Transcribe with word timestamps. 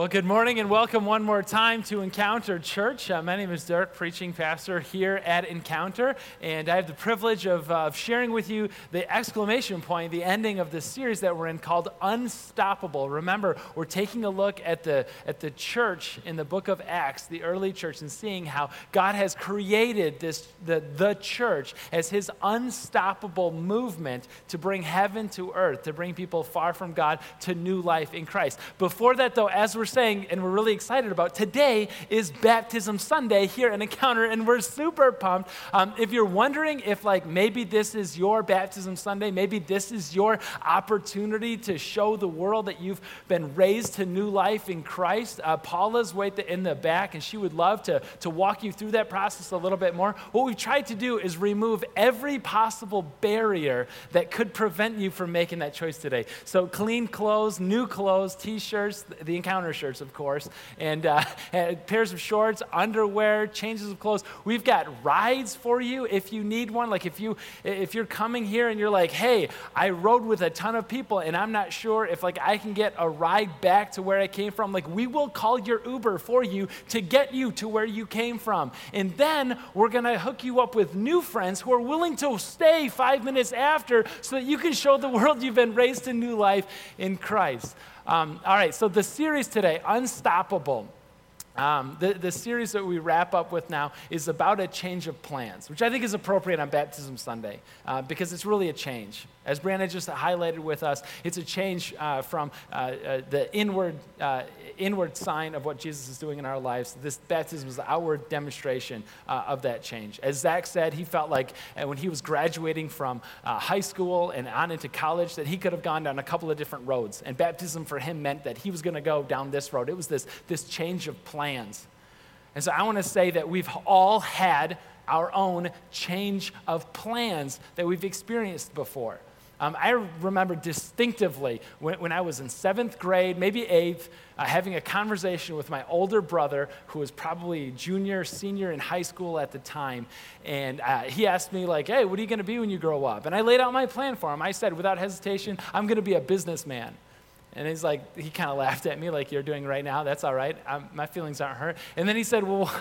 Well, 0.00 0.08
good 0.08 0.24
morning 0.24 0.58
and 0.60 0.70
welcome 0.70 1.04
one 1.04 1.22
more 1.22 1.42
time 1.42 1.82
to 1.82 2.00
Encounter 2.00 2.58
Church. 2.58 3.10
Uh, 3.10 3.20
my 3.20 3.36
name 3.36 3.52
is 3.52 3.66
Dirk, 3.66 3.94
preaching 3.94 4.32
pastor 4.32 4.80
here 4.80 5.20
at 5.26 5.44
Encounter, 5.44 6.16
and 6.40 6.70
I 6.70 6.76
have 6.76 6.86
the 6.86 6.94
privilege 6.94 7.44
of, 7.44 7.70
uh, 7.70 7.90
sharing 7.90 8.30
with 8.30 8.48
you 8.48 8.70
the 8.92 9.14
exclamation 9.14 9.82
point, 9.82 10.10
the 10.10 10.24
ending 10.24 10.58
of 10.58 10.70
this 10.70 10.86
series 10.86 11.20
that 11.20 11.36
we're 11.36 11.48
in 11.48 11.58
called 11.58 11.90
Unstoppable. 12.00 13.10
Remember, 13.10 13.58
we're 13.74 13.84
taking 13.84 14.24
a 14.24 14.30
look 14.30 14.58
at 14.64 14.84
the, 14.84 15.06
at 15.26 15.40
the 15.40 15.50
church 15.50 16.18
in 16.24 16.36
the 16.36 16.46
book 16.46 16.68
of 16.68 16.80
Acts, 16.86 17.26
the 17.26 17.42
early 17.42 17.70
church, 17.70 18.00
and 18.00 18.10
seeing 18.10 18.46
how 18.46 18.70
God 18.92 19.16
has 19.16 19.34
created 19.34 20.18
this, 20.18 20.48
the, 20.64 20.82
the 20.96 21.12
church 21.16 21.74
as 21.92 22.08
his 22.08 22.30
unstoppable 22.42 23.52
movement 23.52 24.28
to 24.48 24.56
bring 24.56 24.82
heaven 24.82 25.28
to 25.28 25.52
earth, 25.52 25.82
to 25.82 25.92
bring 25.92 26.14
people 26.14 26.42
far 26.42 26.72
from 26.72 26.94
God 26.94 27.18
to 27.40 27.54
new 27.54 27.82
life 27.82 28.14
in 28.14 28.24
Christ. 28.24 28.58
Before 28.78 29.14
that, 29.16 29.34
though, 29.34 29.48
as 29.48 29.76
we're 29.76 29.89
saying 29.90 30.26
and 30.30 30.42
we're 30.42 30.50
really 30.50 30.72
excited 30.72 31.12
about, 31.12 31.34
today 31.34 31.88
is 32.08 32.30
Baptism 32.30 32.98
Sunday 32.98 33.46
here 33.46 33.70
at 33.70 33.82
Encounter, 33.82 34.24
and 34.24 34.46
we're 34.46 34.60
super 34.60 35.12
pumped. 35.12 35.50
Um, 35.72 35.92
if 35.98 36.12
you're 36.12 36.24
wondering 36.24 36.80
if, 36.80 37.04
like, 37.04 37.26
maybe 37.26 37.64
this 37.64 37.94
is 37.94 38.16
your 38.16 38.42
Baptism 38.42 38.96
Sunday, 38.96 39.30
maybe 39.30 39.58
this 39.58 39.92
is 39.92 40.14
your 40.14 40.38
opportunity 40.64 41.56
to 41.58 41.76
show 41.76 42.16
the 42.16 42.28
world 42.28 42.66
that 42.66 42.80
you've 42.80 43.00
been 43.28 43.54
raised 43.54 43.94
to 43.94 44.06
new 44.06 44.28
life 44.28 44.68
in 44.68 44.82
Christ, 44.82 45.40
uh, 45.42 45.56
Paula's 45.56 46.14
right 46.14 46.38
in 46.38 46.62
the 46.62 46.74
back, 46.74 47.14
and 47.14 47.22
she 47.22 47.36
would 47.36 47.52
love 47.52 47.82
to, 47.84 48.00
to 48.20 48.30
walk 48.30 48.62
you 48.62 48.72
through 48.72 48.92
that 48.92 49.10
process 49.10 49.50
a 49.50 49.56
little 49.56 49.78
bit 49.78 49.94
more. 49.94 50.14
What 50.32 50.44
we've 50.44 50.56
tried 50.56 50.86
to 50.86 50.94
do 50.94 51.18
is 51.18 51.36
remove 51.36 51.84
every 51.96 52.38
possible 52.38 53.02
barrier 53.20 53.88
that 54.12 54.30
could 54.30 54.54
prevent 54.54 54.98
you 54.98 55.10
from 55.10 55.32
making 55.32 55.58
that 55.58 55.74
choice 55.74 55.98
today. 55.98 56.26
So, 56.44 56.66
clean 56.66 57.08
clothes, 57.08 57.58
new 57.58 57.86
clothes, 57.86 58.36
t 58.36 58.58
shirts, 58.58 59.04
the 59.22 59.36
Encounter 59.36 59.69
shirts, 59.72 60.00
of 60.00 60.12
course, 60.12 60.48
and, 60.78 61.06
uh, 61.06 61.24
pairs 61.86 62.12
of 62.12 62.20
shorts, 62.20 62.62
underwear, 62.72 63.46
changes 63.46 63.90
of 63.90 63.98
clothes. 63.98 64.24
We've 64.44 64.64
got 64.64 65.04
rides 65.04 65.54
for 65.54 65.80
you 65.80 66.06
if 66.06 66.32
you 66.32 66.44
need 66.44 66.70
one. 66.70 66.90
Like 66.90 67.06
if 67.06 67.20
you 67.20 67.36
if 67.64 67.94
you're 67.94 68.06
coming 68.06 68.44
here 68.44 68.68
and 68.68 68.78
you're 68.78 68.90
like, 68.90 69.10
hey, 69.10 69.48
I 69.74 69.90
rode 69.90 70.24
with 70.24 70.42
a 70.42 70.50
ton 70.50 70.76
of 70.76 70.88
people 70.88 71.20
and 71.20 71.36
I'm 71.36 71.52
not 71.52 71.72
sure 71.72 72.06
if 72.06 72.22
like 72.22 72.38
I 72.40 72.58
can 72.58 72.72
get 72.72 72.94
a 72.98 73.08
ride 73.08 73.60
back 73.60 73.92
to 73.92 74.02
where 74.02 74.18
I 74.18 74.26
came 74.26 74.52
from. 74.52 74.72
Like 74.72 74.88
we 74.88 75.06
will 75.06 75.28
call 75.28 75.58
your 75.58 75.80
Uber 75.86 76.18
for 76.18 76.42
you 76.42 76.68
to 76.90 77.00
get 77.00 77.34
you 77.34 77.52
to 77.52 77.68
where 77.68 77.84
you 77.84 78.06
came 78.06 78.38
from, 78.38 78.72
and 78.92 79.16
then 79.16 79.58
we're 79.74 79.88
gonna 79.88 80.18
hook 80.18 80.44
you 80.44 80.60
up 80.60 80.74
with 80.74 80.94
new 80.94 81.22
friends 81.22 81.60
who 81.60 81.72
are 81.72 81.80
willing 81.80 82.16
to 82.16 82.38
stay 82.38 82.88
five 82.88 83.24
minutes 83.24 83.52
after 83.52 84.04
so 84.20 84.36
that 84.36 84.44
you 84.44 84.58
can 84.58 84.72
show 84.72 84.96
the 84.96 85.08
world 85.08 85.42
you've 85.42 85.54
been 85.54 85.74
raised 85.74 86.04
to 86.04 86.12
new 86.12 86.36
life 86.36 86.66
in 86.98 87.16
Christ. 87.16 87.76
Um, 88.10 88.40
all 88.44 88.56
right, 88.56 88.74
so 88.74 88.88
the 88.88 89.04
series 89.04 89.46
today, 89.46 89.80
Unstoppable. 89.86 90.88
Um, 91.56 91.96
the, 92.00 92.12
the 92.12 92.32
series 92.32 92.72
that 92.72 92.84
we 92.84 92.98
wrap 92.98 93.34
up 93.34 93.52
with 93.52 93.70
now 93.70 93.92
is 94.08 94.26
about 94.26 94.58
a 94.58 94.66
change 94.66 95.06
of 95.06 95.20
plans, 95.22 95.70
which 95.70 95.80
I 95.80 95.90
think 95.90 96.02
is 96.02 96.12
appropriate 96.12 96.58
on 96.58 96.70
Baptism 96.70 97.16
Sunday 97.16 97.60
uh, 97.86 98.02
because 98.02 98.32
it's 98.32 98.44
really 98.44 98.68
a 98.68 98.72
change. 98.72 99.26
As 99.46 99.58
Brianna 99.58 99.90
just 99.90 100.06
highlighted 100.08 100.58
with 100.58 100.82
us, 100.82 101.02
it's 101.24 101.38
a 101.38 101.42
change 101.42 101.94
uh, 101.98 102.20
from 102.20 102.50
uh, 102.70 102.74
uh 102.74 103.20
the 103.30 103.52
inward, 103.56 103.96
uh, 104.20 104.42
inward 104.76 105.16
sign 105.16 105.54
of 105.54 105.64
what 105.64 105.78
Jesus 105.78 106.10
is 106.10 106.18
doing 106.18 106.38
in 106.38 106.44
our 106.44 106.58
lives. 106.58 106.94
This 107.02 107.16
baptism 107.16 107.66
is 107.66 107.76
the 107.76 107.90
outward 107.90 108.28
demonstration 108.28 109.02
uh, 109.26 109.44
of 109.46 109.62
that 109.62 109.82
change. 109.82 110.20
As 110.22 110.40
Zach 110.40 110.66
said, 110.66 110.92
he 110.92 111.04
felt 111.04 111.30
like 111.30 111.52
when 111.82 111.96
he 111.96 112.10
was 112.10 112.20
graduating 112.20 112.90
from 112.90 113.22
high 113.42 113.80
school 113.80 114.30
and 114.30 114.46
on 114.46 114.70
into 114.70 114.88
college, 114.88 115.36
that 115.36 115.46
he 115.46 115.56
could 115.56 115.72
have 115.72 115.82
gone 115.82 116.02
down 116.02 116.18
a 116.18 116.22
couple 116.22 116.50
of 116.50 116.58
different 116.58 116.86
roads. 116.86 117.22
And 117.22 117.34
baptism 117.34 117.86
for 117.86 117.98
him 117.98 118.20
meant 118.20 118.44
that 118.44 118.58
he 118.58 118.70
was 118.70 118.82
going 118.82 118.94
to 118.94 119.00
go 119.00 119.22
down 119.22 119.50
this 119.50 119.72
road. 119.72 119.88
It 119.88 119.96
was 119.96 120.06
this, 120.06 120.26
this 120.48 120.64
change 120.64 121.08
of 121.08 121.22
plans. 121.24 121.86
And 122.54 122.62
so 122.62 122.72
I 122.72 122.82
want 122.82 122.98
to 122.98 123.02
say 123.02 123.30
that 123.30 123.48
we've 123.48 123.68
all 123.86 124.20
had 124.20 124.76
our 125.08 125.32
own 125.32 125.70
change 125.90 126.52
of 126.66 126.92
plans 126.92 127.58
that 127.76 127.86
we've 127.86 128.04
experienced 128.04 128.74
before. 128.74 129.18
Um, 129.60 129.76
I 129.78 129.90
remember 130.20 130.56
distinctively 130.56 131.60
when, 131.80 132.00
when, 132.00 132.12
I 132.12 132.22
was 132.22 132.40
in 132.40 132.48
seventh 132.48 132.98
grade, 132.98 133.38
maybe 133.38 133.66
eighth, 133.66 134.08
uh, 134.38 134.44
having 134.44 134.74
a 134.74 134.80
conversation 134.80 135.54
with 135.54 135.68
my 135.68 135.84
older 135.86 136.22
brother, 136.22 136.70
who 136.88 136.98
was 136.98 137.10
probably 137.10 137.70
junior, 137.72 138.24
senior 138.24 138.72
in 138.72 138.80
high 138.80 139.02
school 139.02 139.38
at 139.38 139.52
the 139.52 139.58
time. 139.58 140.06
And 140.46 140.80
uh, 140.80 141.02
he 141.02 141.26
asked 141.26 141.52
me, 141.52 141.66
like, 141.66 141.88
hey, 141.88 142.06
what 142.06 142.18
are 142.18 142.22
you 142.22 142.28
going 142.28 142.38
to 142.38 142.44
be 142.44 142.58
when 142.58 142.70
you 142.70 142.78
grow 142.78 143.04
up? 143.04 143.26
And 143.26 143.34
I 143.34 143.42
laid 143.42 143.60
out 143.60 143.70
my 143.74 143.84
plan 143.84 144.16
for 144.16 144.32
him. 144.32 144.40
I 144.40 144.52
said, 144.52 144.72
without 144.72 144.96
hesitation, 144.96 145.58
I'm 145.74 145.86
going 145.86 145.96
to 145.96 146.02
be 146.02 146.14
a 146.14 146.20
businessman. 146.20 146.96
And 147.52 147.68
he's 147.68 147.84
like, 147.84 148.16
he 148.16 148.30
kind 148.30 148.48
of 148.48 148.56
laughed 148.56 148.86
at 148.86 148.98
me, 148.98 149.10
like 149.10 149.30
you're 149.30 149.42
doing 149.42 149.66
right 149.66 149.84
now. 149.84 150.04
That's 150.04 150.24
all 150.24 150.34
right. 150.34 150.56
I'm, 150.66 150.88
my 150.94 151.06
feelings 151.06 151.40
aren't 151.40 151.58
hurt. 151.58 151.76
And 151.96 152.08
then 152.08 152.16
he 152.16 152.24
said, 152.24 152.44
well, 152.44 152.72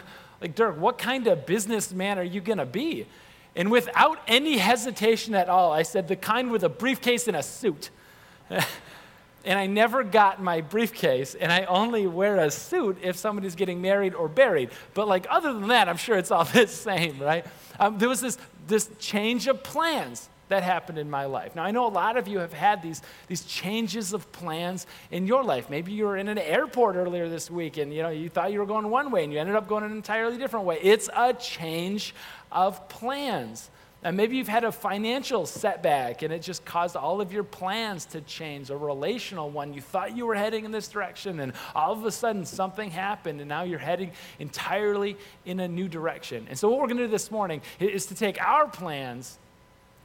like, 0.42 0.56
Dirk, 0.56 0.80
what 0.80 0.98
kind 0.98 1.28
of 1.28 1.46
businessman 1.46 2.18
are 2.18 2.24
you 2.24 2.40
going 2.40 2.60
to 2.60 2.66
be? 2.66 3.06
And 3.56 3.72
without 3.72 4.20
any 4.28 4.58
hesitation 4.58 5.36
at 5.36 5.50
all, 5.50 5.72
I 5.72 5.84
said, 5.84 6.08
the 6.08 6.16
kind 6.16 6.52
with 6.52 6.64
a 6.64 6.70
briefcase 6.70 7.28
and 7.28 7.36
a 7.36 7.44
suit. 7.44 7.90
and 8.50 9.60
I 9.60 9.66
never 9.66 10.04
got 10.04 10.42
my 10.42 10.62
briefcase, 10.62 11.36
and 11.36 11.52
I 11.52 11.64
only 11.66 12.08
wear 12.08 12.38
a 12.38 12.52
suit 12.52 12.98
if 13.02 13.16
somebody's 13.18 13.56
getting 13.56 13.82
married 13.82 14.14
or 14.14 14.28
buried. 14.28 14.70
But, 14.94 15.08
like, 15.08 15.28
other 15.30 15.54
than 15.54 15.68
that, 15.70 15.90
I'm 15.90 15.98
sure 15.98 16.18
it's 16.18 16.32
all 16.32 16.46
the 16.54 16.68
same, 16.68 17.20
right? 17.20 17.46
Um, 17.80 17.98
there 17.98 18.10
was 18.10 18.22
this, 18.22 18.38
this 18.68 18.90
change 19.00 19.48
of 19.48 19.64
plans 19.64 20.30
that 20.50 20.64
happened 20.64 20.98
in 20.98 21.10
my 21.10 21.26
life. 21.26 21.56
Now, 21.56 21.64
I 21.64 21.72
know 21.72 21.88
a 21.88 21.90
lot 21.90 22.18
of 22.18 22.28
you 22.28 22.40
have 22.40 22.54
had 22.54 22.82
these, 22.82 23.02
these 23.28 23.44
changes 23.44 24.14
of 24.14 24.32
plans 24.32 24.86
in 25.12 25.26
your 25.26 25.44
life. 25.44 25.70
Maybe 25.70 25.94
you 25.94 26.06
were 26.06 26.18
in 26.18 26.28
an 26.28 26.38
airport 26.38 26.96
earlier 26.96 27.30
this 27.30 27.50
week 27.50 27.78
and 27.78 27.94
you 27.94 28.02
know 28.02 28.10
you 28.10 28.30
thought 28.30 28.52
you 28.52 28.60
were 28.60 28.66
going 28.66 28.90
one 28.90 29.12
way 29.12 29.24
and 29.24 29.32
you 29.32 29.40
ended 29.40 29.56
up 29.56 29.68
going 29.68 29.84
an 29.84 29.92
entirely 29.92 30.38
different 30.38 30.66
way. 30.66 30.80
It's 30.82 31.10
a 31.16 31.34
change 31.34 32.14
of 32.52 32.90
plans. 32.90 33.70
And 34.02 34.16
maybe 34.16 34.38
you've 34.38 34.48
had 34.48 34.64
a 34.64 34.72
financial 34.72 35.46
setback 35.46 36.22
and 36.22 36.34
it 36.34 36.42
just 36.42 36.64
caused 36.64 36.96
all 36.96 37.20
of 37.20 37.34
your 37.34 37.44
plans 37.44 38.06
to 38.08 38.22
change, 38.22 38.70
a 38.70 38.78
relational 38.78 39.50
one. 39.50 39.74
You 39.74 39.82
thought 39.82 40.16
you 40.16 40.26
were 40.26 40.36
heading 40.36 40.64
in 40.64 40.72
this 40.72 40.88
direction, 40.88 41.42
and 41.42 41.52
all 41.76 41.92
of 41.92 42.06
a 42.06 42.12
sudden 42.12 42.46
something 42.46 42.92
happened, 42.92 43.42
and 43.42 43.50
now 43.50 43.64
you're 43.64 43.78
heading 43.78 44.12
entirely 44.40 45.18
in 45.44 45.60
a 45.60 45.68
new 45.68 45.90
direction. 45.90 46.48
And 46.50 46.58
so, 46.58 46.70
what 46.70 46.80
we're 46.80 46.88
going 46.88 47.00
to 47.00 47.08
do 47.08 47.12
this 47.12 47.30
morning 47.30 47.62
is 47.82 48.06
to 48.06 48.16
take 48.16 48.42
our 48.42 48.70
plans 48.70 49.38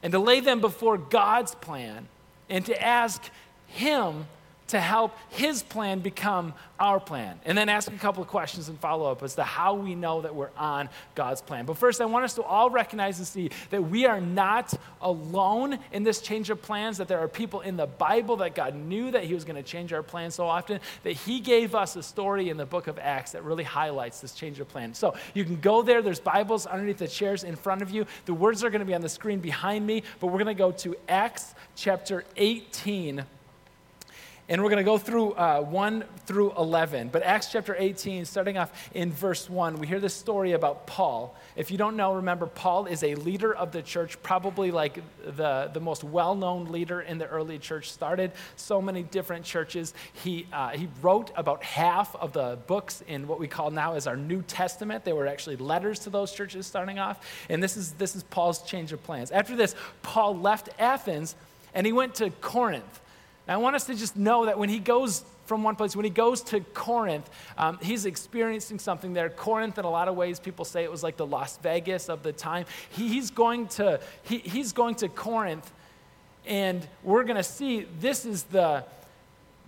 and 0.05 0.11
to 0.11 0.19
lay 0.19 0.39
them 0.39 0.61
before 0.61 0.99
God's 0.99 1.55
plan 1.55 2.07
and 2.47 2.63
to 2.67 2.79
ask 2.79 3.23
Him 3.65 4.27
to 4.67 4.79
help 4.79 5.15
his 5.29 5.61
plan 5.63 5.99
become 5.99 6.53
our 6.79 6.99
plan. 6.99 7.39
And 7.45 7.57
then 7.57 7.69
ask 7.69 7.91
a 7.91 7.97
couple 7.97 8.21
of 8.21 8.27
questions 8.27 8.67
and 8.67 8.79
follow 8.79 9.11
up 9.11 9.23
as 9.23 9.35
to 9.35 9.43
how 9.43 9.75
we 9.75 9.95
know 9.95 10.21
that 10.21 10.35
we're 10.35 10.49
on 10.57 10.89
God's 11.13 11.41
plan. 11.41 11.65
But 11.65 11.77
first, 11.77 12.01
I 12.01 12.05
want 12.05 12.25
us 12.25 12.33
to 12.35 12.43
all 12.43 12.69
recognize 12.69 13.17
and 13.19 13.27
see 13.27 13.51
that 13.69 13.81
we 13.81 14.05
are 14.05 14.19
not 14.19 14.73
alone 15.01 15.79
in 15.91 16.03
this 16.03 16.19
change 16.21 16.49
of 16.49 16.61
plans, 16.61 16.97
that 16.97 17.07
there 17.07 17.19
are 17.19 17.27
people 17.27 17.61
in 17.61 17.77
the 17.77 17.85
Bible 17.85 18.37
that 18.37 18.55
God 18.55 18.75
knew 18.75 19.11
that 19.11 19.23
he 19.23 19.33
was 19.33 19.45
going 19.45 19.55
to 19.55 19.63
change 19.63 19.93
our 19.93 20.03
plan 20.03 20.31
so 20.31 20.45
often 20.45 20.79
that 21.03 21.13
he 21.13 21.39
gave 21.39 21.75
us 21.75 21.95
a 21.95 22.03
story 22.03 22.49
in 22.49 22.57
the 22.57 22.65
book 22.65 22.87
of 22.87 22.99
Acts 22.99 23.31
that 23.33 23.43
really 23.43 23.63
highlights 23.63 24.19
this 24.19 24.33
change 24.33 24.59
of 24.59 24.67
plan. 24.67 24.93
So 24.93 25.15
you 25.33 25.45
can 25.45 25.59
go 25.59 25.81
there. 25.81 26.01
There's 26.01 26.19
Bibles 26.19 26.65
underneath 26.65 26.97
the 26.97 27.07
chairs 27.07 27.43
in 27.43 27.55
front 27.55 27.81
of 27.81 27.91
you. 27.91 28.05
The 28.25 28.33
words 28.33 28.63
are 28.63 28.69
going 28.69 28.79
to 28.79 28.85
be 28.85 28.95
on 28.95 29.01
the 29.01 29.09
screen 29.09 29.39
behind 29.39 29.85
me, 29.85 30.03
but 30.19 30.27
we're 30.27 30.43
going 30.43 30.47
to 30.47 30.53
go 30.53 30.71
to 30.71 30.95
Acts 31.07 31.53
chapter 31.75 32.25
18 32.35 33.23
and 34.47 34.61
we're 34.61 34.69
going 34.69 34.77
to 34.77 34.83
go 34.83 34.97
through 34.99 35.33
uh, 35.33 35.61
1 35.61 36.03
through 36.25 36.53
11. 36.55 37.09
But 37.09 37.23
Acts 37.23 37.51
chapter 37.51 37.75
18, 37.77 38.25
starting 38.25 38.57
off 38.57 38.89
in 38.93 39.11
verse 39.11 39.49
1, 39.49 39.77
we 39.77 39.87
hear 39.87 39.99
this 39.99 40.13
story 40.13 40.51
about 40.51 40.85
Paul. 40.85 41.35
If 41.55 41.71
you 41.71 41.77
don't 41.77 41.95
know, 41.95 42.13
remember, 42.13 42.45
Paul 42.45 42.85
is 42.85 43.03
a 43.03 43.15
leader 43.15 43.55
of 43.55 43.71
the 43.71 43.81
church, 43.81 44.21
probably 44.21 44.69
like 44.69 45.01
the, 45.23 45.71
the 45.73 45.79
most 45.79 46.03
well 46.03 46.35
known 46.35 46.65
leader 46.65 47.01
in 47.01 47.17
the 47.17 47.25
early 47.25 47.57
church, 47.57 47.91
started 47.91 48.33
so 48.55 48.79
many 48.81 49.01
different 49.01 49.45
churches. 49.45 49.95
He, 50.13 50.45
uh, 50.53 50.69
he 50.69 50.89
wrote 51.01 51.31
about 51.35 51.63
half 51.63 52.15
of 52.15 52.33
the 52.33 52.59
books 52.67 53.03
in 53.07 53.27
what 53.27 53.39
we 53.39 53.47
call 53.47 53.71
now 53.71 53.93
as 53.93 54.05
our 54.05 54.17
New 54.17 54.43
Testament. 54.43 55.03
They 55.05 55.13
were 55.13 55.25
actually 55.25 55.55
letters 55.55 55.99
to 56.01 56.11
those 56.11 56.31
churches 56.31 56.67
starting 56.67 56.99
off. 56.99 57.45
And 57.49 57.63
this 57.63 57.77
is, 57.77 57.93
this 57.93 58.15
is 58.15 58.21
Paul's 58.21 58.61
change 58.61 58.91
of 58.91 59.01
plans. 59.03 59.31
After 59.31 59.55
this, 59.55 59.73
Paul 60.03 60.37
left 60.37 60.69
Athens 60.77 61.35
and 61.73 61.85
he 61.85 61.93
went 61.93 62.13
to 62.15 62.29
Corinth. 62.29 63.01
Now, 63.47 63.55
I 63.55 63.57
want 63.57 63.75
us 63.75 63.85
to 63.85 63.95
just 63.95 64.15
know 64.15 64.45
that 64.45 64.57
when 64.57 64.69
he 64.69 64.79
goes 64.79 65.23
from 65.45 65.63
one 65.63 65.75
place, 65.75 65.95
when 65.95 66.05
he 66.05 66.09
goes 66.09 66.41
to 66.41 66.61
Corinth, 66.73 67.29
um, 67.57 67.77
he's 67.81 68.05
experiencing 68.05 68.79
something 68.79 69.13
there. 69.13 69.29
Corinth, 69.29 69.77
in 69.77 69.85
a 69.85 69.89
lot 69.89 70.07
of 70.07 70.15
ways, 70.15 70.39
people 70.39 70.65
say 70.65 70.83
it 70.83 70.91
was 70.91 71.03
like 71.03 71.17
the 71.17 71.25
Las 71.25 71.57
Vegas 71.57 72.09
of 72.09 72.23
the 72.23 72.33
time. 72.33 72.65
He, 72.89 73.07
he's, 73.07 73.29
going 73.29 73.67
to, 73.69 73.99
he, 74.23 74.39
he's 74.39 74.73
going 74.73 74.95
to 74.95 75.09
Corinth, 75.09 75.71
and 76.47 76.87
we're 77.03 77.23
going 77.23 77.37
to 77.37 77.43
see 77.43 77.85
this 77.99 78.25
is 78.25 78.43
the 78.43 78.83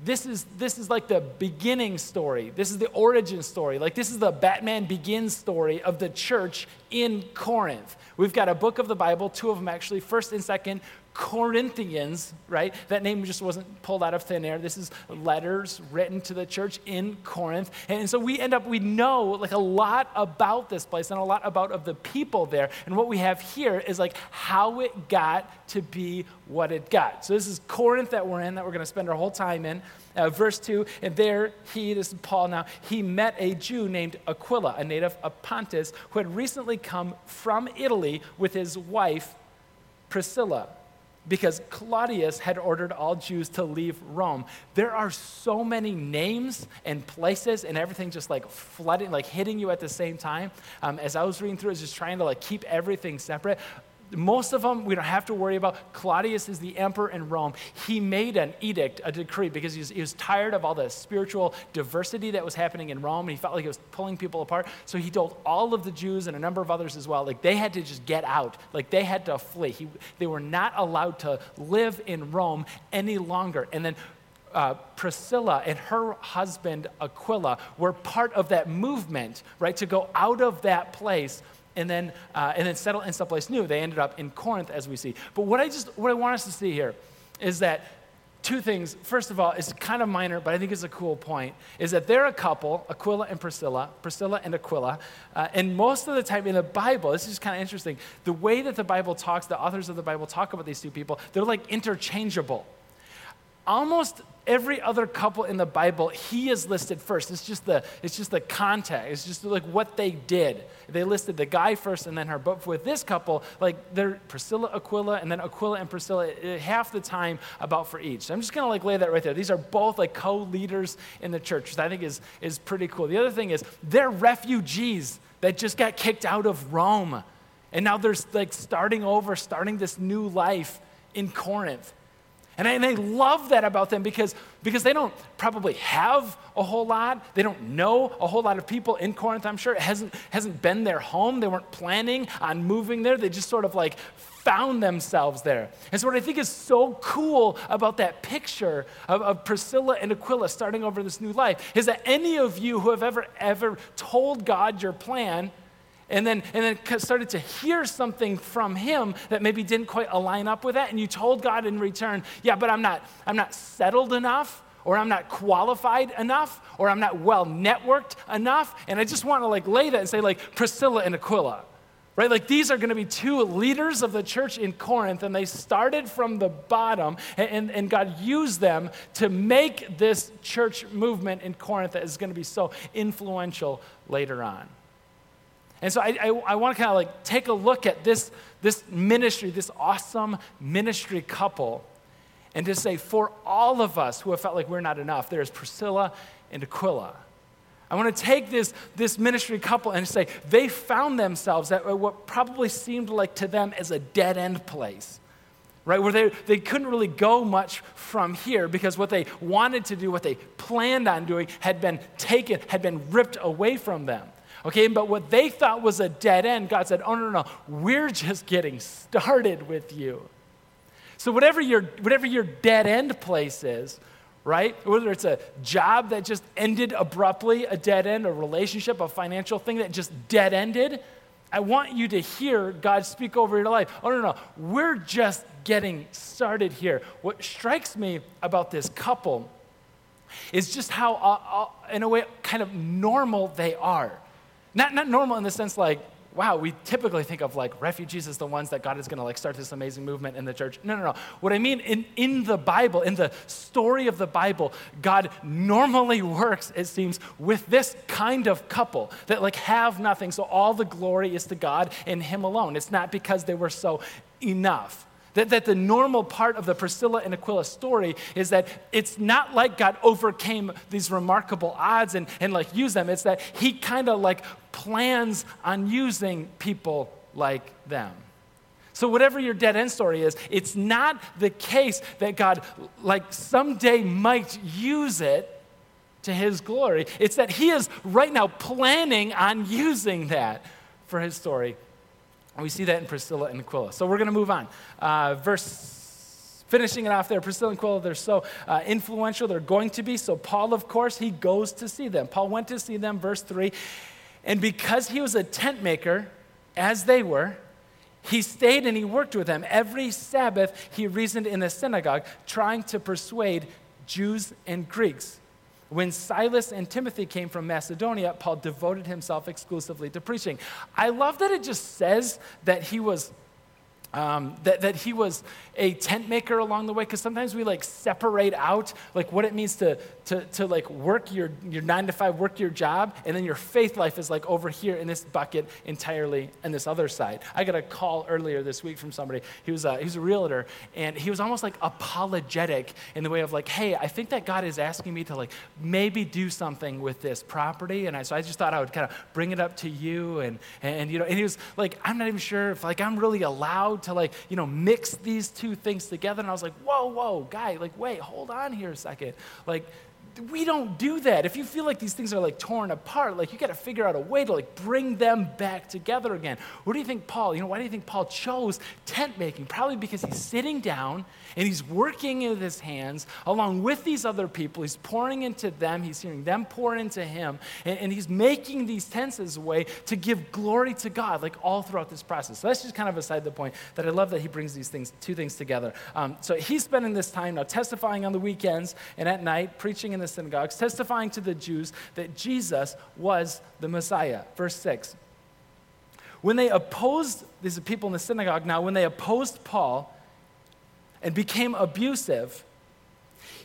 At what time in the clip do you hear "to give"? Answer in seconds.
380.06-380.52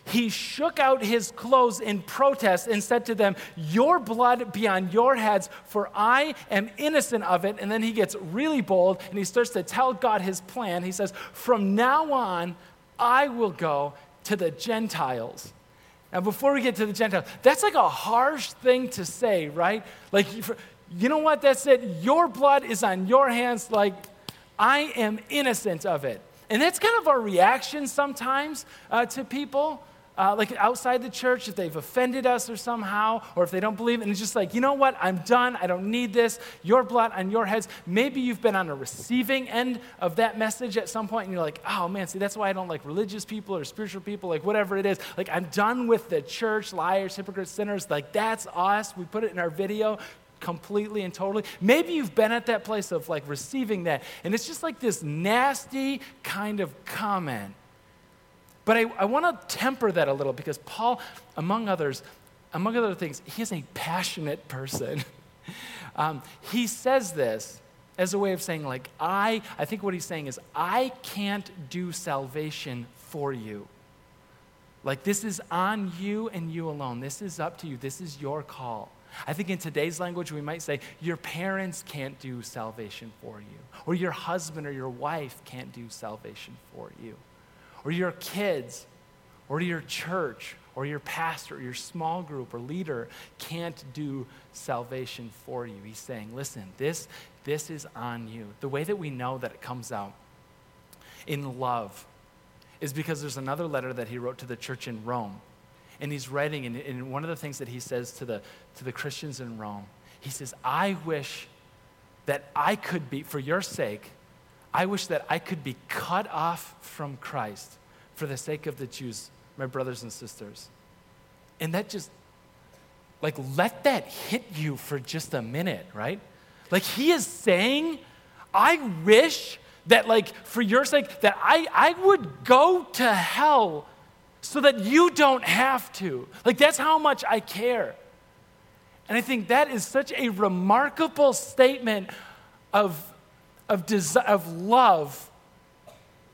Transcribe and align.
he 0.05 0.29
shook 0.29 0.81
out 0.81 1.05
his 1.05 1.31
clothes 1.31 1.81
in 1.81 2.03
protest 2.03 2.67
and 2.67 2.83
said 2.83 3.07
to 3.07 3.15
them, 3.15 3.37
Your 3.57 4.01
blood 4.01 4.53
be 4.53 4.67
on 4.67 4.91
your 4.91 5.15
heads, 5.15 5.49
for 5.67 5.91
I 5.95 6.35
am 6.51 6.71
innocent 6.77 7.25
of 7.25 7.45
it. 7.45 7.57
And 7.61 7.71
then 7.71 7.83
he 7.83 7.93
gets 7.93 8.17
really 8.17 8.63
bold 8.63 9.01
and 9.11 9.19
he 9.19 9.25
starts 9.25 9.51
to 9.51 9.63
tell 9.63 9.93
God 9.93 10.21
his 10.21 10.41
plan. 10.41 10.83
He 10.83 10.93
says, 10.93 11.13
From 11.33 11.77
now 11.77 12.13
on, 12.13 12.57
I 12.99 13.29
will 13.29 13.51
go 13.51 13.95
to 14.25 14.37
the 14.37 14.51
Gentiles. 14.51 15.53
Now, 16.13 16.21
before 16.21 16.53
we 16.53 16.61
get 16.61 16.77
to 16.77 16.87
the 16.87 16.93
Gentiles, 16.93 17.25
that's 17.43 17.63
like 17.63 17.75
a 17.75 17.89
harsh 17.89 18.53
thing 18.53 18.89
to 18.91 19.05
say, 19.05 19.49
right? 19.49 19.83
Like, 20.13 20.27
you 20.97 21.09
know 21.09 21.19
what? 21.19 21.41
That's 21.41 21.67
it. 21.67 21.83
Your 22.03 22.29
blood 22.29 22.65
is 22.65 22.83
on 22.83 23.07
your 23.07 23.31
hands. 23.31 23.71
Like, 23.71 23.95
I 24.59 24.93
am 24.97 25.19
innocent 25.31 25.87
of 25.87 26.05
it. 26.05 26.21
And 26.51 26.61
that's 26.61 26.79
kind 26.79 26.95
of 27.01 27.09
our 27.09 27.19
reaction 27.19 27.87
sometimes 27.87 28.67
uh, 28.91 29.07
to 29.07 29.25
people. 29.25 29.83
Uh, 30.17 30.35
like 30.37 30.53
outside 30.57 31.03
the 31.03 31.09
church, 31.09 31.49
if 31.49 31.57
they've 31.57 31.75
offended 31.75 32.27
us 32.27 32.51
or 32.51 32.57
somehow, 32.57 33.23
or 33.35 33.45
if 33.45 33.51
they 33.51 33.61
don't 33.61 33.77
believe, 33.77 34.03
and 34.03 34.11
it's 34.11 34.21
just 34.21 34.37
like, 34.37 34.53
you 34.53 34.61
know 34.61 34.75
what, 34.75 34.95
I'm 35.01 35.17
done, 35.19 35.57
I 35.57 35.67
don't 35.67 35.91
need 35.91 36.13
this, 36.13 36.39
your 36.63 36.83
blood 36.83 37.13
on 37.15 37.31
your 37.31 37.47
heads. 37.47 37.67
Maybe 37.87 38.21
you've 38.21 38.43
been 38.43 38.55
on 38.55 38.69
a 38.69 38.75
receiving 38.75 39.49
end 39.49 39.81
of 40.01 40.17
that 40.17 40.39
message 40.39 40.77
at 40.77 40.91
some 40.91 41.09
point, 41.09 41.29
and 41.29 41.33
you're 41.33 41.43
like, 41.43 41.63
oh 41.67 41.89
man, 41.89 42.07
see, 42.09 42.19
that's 42.19 42.37
why 42.37 42.51
I 42.51 42.53
don't 42.53 42.69
like 42.69 42.85
religious 42.85 43.25
people 43.25 43.57
or 43.57 43.65
spiritual 43.65 44.03
people, 44.03 44.29
like 44.29 44.45
whatever 44.45 44.77
it 44.77 44.85
is. 44.85 44.99
Like, 45.17 45.31
I'm 45.31 45.47
done 45.47 45.87
with 45.87 46.11
the 46.11 46.21
church, 46.21 46.75
liars, 46.75 47.17
hypocrites, 47.17 47.51
sinners. 47.51 47.89
Like, 47.89 48.13
that's 48.13 48.47
us. 48.55 48.95
We 48.95 49.05
put 49.05 49.25
it 49.25 49.33
in 49.33 49.39
our 49.39 49.51
video 49.51 49.99
completely 50.41 51.03
and 51.03 51.15
totally. 51.15 51.45
Maybe 51.61 51.95
you've 51.95 52.15
been 52.15 52.33
at 52.33 52.47
that 52.47 52.65
place 52.65 52.93
of 52.93 53.09
like 53.09 53.27
receiving 53.27 53.85
that, 53.85 54.03
and 54.25 54.35
it's 54.35 54.47
just 54.47 54.63
like 54.63 54.79
this 54.79 55.03
nasty 55.03 56.03
kind 56.23 56.61
of 56.61 56.85
comment. 56.85 57.55
But 58.65 58.77
I, 58.77 58.83
I 58.99 59.05
want 59.05 59.49
to 59.49 59.57
temper 59.57 59.91
that 59.93 60.09
a 60.09 60.13
little 60.13 60.33
because 60.33 60.59
Paul, 60.59 61.01
among 61.37 61.69
others, 61.69 62.03
among 62.53 62.77
other 62.77 62.95
things, 62.95 63.23
he 63.25 63.43
is 63.43 63.53
a 63.53 63.65
passionate 63.75 64.47
person. 64.49 65.05
um, 65.97 66.23
he 66.53 66.67
says 66.67 67.13
this 67.13 67.61
as 67.99 68.15
a 68.15 68.19
way 68.19 68.33
of 68.33 68.43
saying, 68.43 68.65
like, 68.65 68.89
I, 69.01 69.43
I 69.59 69.65
think 69.65 69.83
what 69.83 69.95
he's 69.95 70.05
saying 70.05 70.27
is, 70.27 70.39
I 70.55 70.93
can't 71.03 71.51
do 71.71 71.93
salvation 71.93 72.87
for 72.97 73.33
you. 73.33 73.67
Like, 74.85 75.05
this 75.05 75.25
is 75.25 75.41
on 75.51 75.93
you 76.01 76.29
and 76.31 76.53
you 76.53 76.69
alone. 76.69 77.01
This 77.01 77.23
is 77.23 77.39
up 77.39 77.59
to 77.59 77.67
you. 77.67 77.77
This 77.77 78.01
is 78.01 78.21
your 78.21 78.43
call. 78.43 78.91
I 79.27 79.33
think 79.33 79.51
in 79.51 79.59
today's 79.59 80.01
language, 80.01 80.33
we 80.33 80.41
might 80.41 80.63
say, 80.63 80.81
your 81.01 81.17
parents 81.17 81.85
can't 81.87 82.19
do 82.19 82.43
salvation 82.43 83.13
for 83.21 83.41
you, 83.41 83.59
or 83.87 83.95
your 83.95 84.11
husband 84.11 84.67
or 84.67 84.73
your 84.73 84.89
wife 84.89 85.41
can't 85.45 85.73
do 85.73 85.87
salvation 85.89 86.57
for 86.75 86.91
you, 87.03 87.15
or 87.85 87.91
your 87.91 88.13
kids, 88.13 88.87
or 89.49 89.61
your 89.61 89.81
church, 89.81 90.57
or 90.75 90.87
your 90.87 91.01
pastor, 91.01 91.57
or 91.57 91.61
your 91.61 91.75
small 91.75 92.23
group 92.23 92.55
or 92.55 92.59
leader 92.59 93.09
can't 93.39 93.85
do 93.93 94.27
salvation 94.53 95.31
for 95.45 95.67
you. 95.67 95.77
He's 95.85 95.99
saying, 95.99 96.35
listen, 96.35 96.65
this, 96.79 97.09
this 97.45 97.71
is 97.71 97.87
on 97.95 98.29
you. 98.29 98.47
The 98.61 98.69
way 98.69 98.85
that 98.85 98.97
we 98.97 99.11
know 99.11 99.39
that 99.39 99.53
it 99.53 99.61
comes 99.61 99.93
out 99.93 100.13
in 101.27 101.59
love 101.59 102.07
is 102.81 102.93
because 102.93 103.21
there's 103.21 103.37
another 103.37 103.67
letter 103.67 103.93
that 103.93 104.09
he 104.09 104.19
wrote 104.19 104.39
to 104.39 104.47
the 104.47 104.57
church 104.57 104.89
in 104.89 105.05
Rome 105.05 105.41
and 106.01 106.11
he's 106.11 106.29
writing, 106.29 106.67
and, 106.67 106.77
and 106.77 107.13
one 107.13 107.23
of 107.23 107.31
the 107.31 107.37
things 107.37 107.59
that 107.59 107.69
he 107.69 107.79
says 107.79 108.11
to 108.15 108.25
the, 108.25 108.43
to 108.77 108.85
the 108.85 108.91
Christians 108.91 109.41
in 109.41 109.57
Rome, 109.57 109.85
he 110.21 110.31
says, 110.31 110.53
I 110.65 110.97
wish 111.05 111.47
that 112.27 112.51
I 112.57 112.75
could 112.75 113.09
be, 113.09 113.23
for 113.23 113.39
your 113.39 113.63
sake, 113.63 114.11
I 114.75 114.87
wish 114.87 115.07
that 115.09 115.27
I 115.29 115.39
could 115.39 115.63
be 115.63 115.77
cut 115.89 116.31
off 116.31 116.75
from 116.81 117.17
Christ 117.19 117.73
for 118.15 118.27
the 118.27 118.37
sake 118.37 118.67
of 118.67 118.79
the 118.79 118.87
Jews, 118.87 119.31
my 119.57 119.67
brothers 119.67 120.03
and 120.03 120.13
sisters. 120.13 120.69
And 121.61 121.75
that 121.75 121.89
just, 121.89 122.11
like, 123.21 123.37
let 123.57 123.85
that 123.85 124.05
hit 124.07 124.45
you 124.55 124.77
for 124.77 124.99
just 124.99 125.35
a 125.35 125.43
minute, 125.43 125.87
right? 125.95 126.21
Like, 126.71 126.83
he 126.83 127.13
is 127.13 127.27
saying, 127.27 127.99
I 128.55 128.77
wish 129.05 129.59
that, 129.87 130.09
like, 130.09 130.35
for 130.45 130.63
your 130.63 130.85
sake, 130.85 131.21
that 131.21 131.37
I, 131.43 131.67
I 131.73 131.93
would 132.05 132.45
go 132.45 132.85
to 132.95 133.13
hell 133.13 133.87
so 134.41 134.61
that 134.61 134.81
you 134.81 135.11
don't 135.11 135.45
have 135.45 135.93
to. 135.95 136.27
Like, 136.45 136.59
that's 136.59 136.79
how 136.79 136.99
much 136.99 137.25
I 137.29 137.41
care. 137.41 137.95
And 139.09 139.19
I 139.19 139.21
think 139.21 139.49
that 139.49 139.71
is 139.71 139.87
such 139.87 140.13
a 140.13 140.31
remarkable 140.31 141.33
statement 141.33 142.11
of, 142.73 143.12
of, 143.69 143.91
of 144.17 144.61
love 144.61 145.31